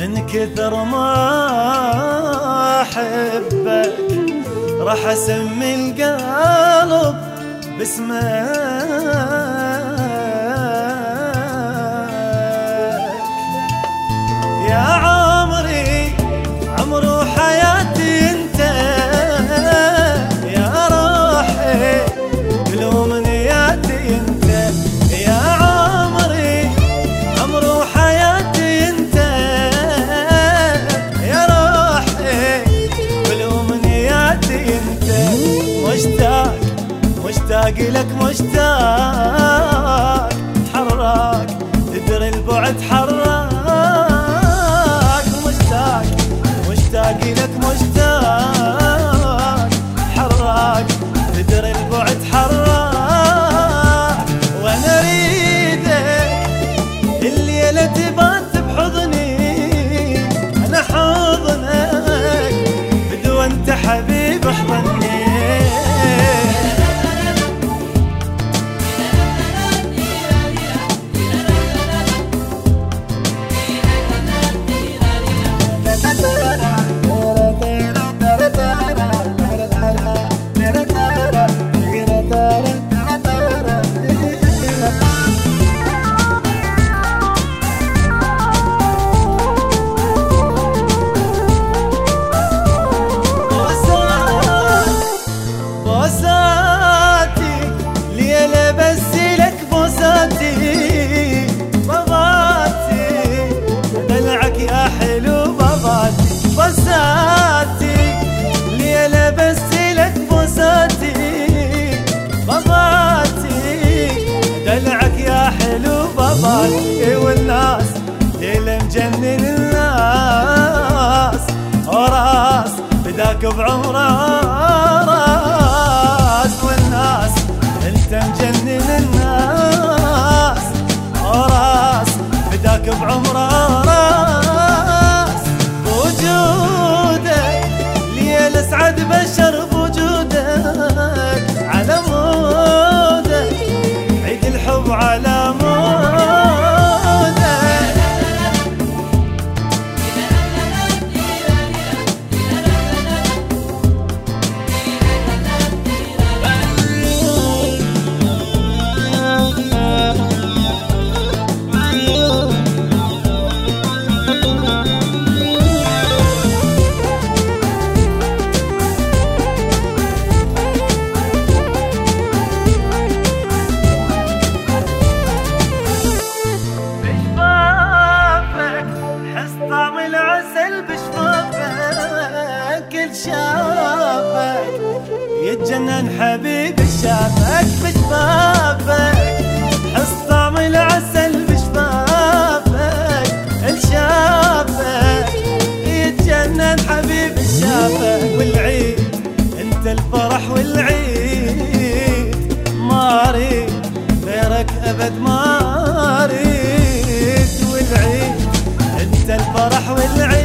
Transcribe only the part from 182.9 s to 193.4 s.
قد شافك يتجنن حبيب شافك بشفافك حس طعم العسل بشفافك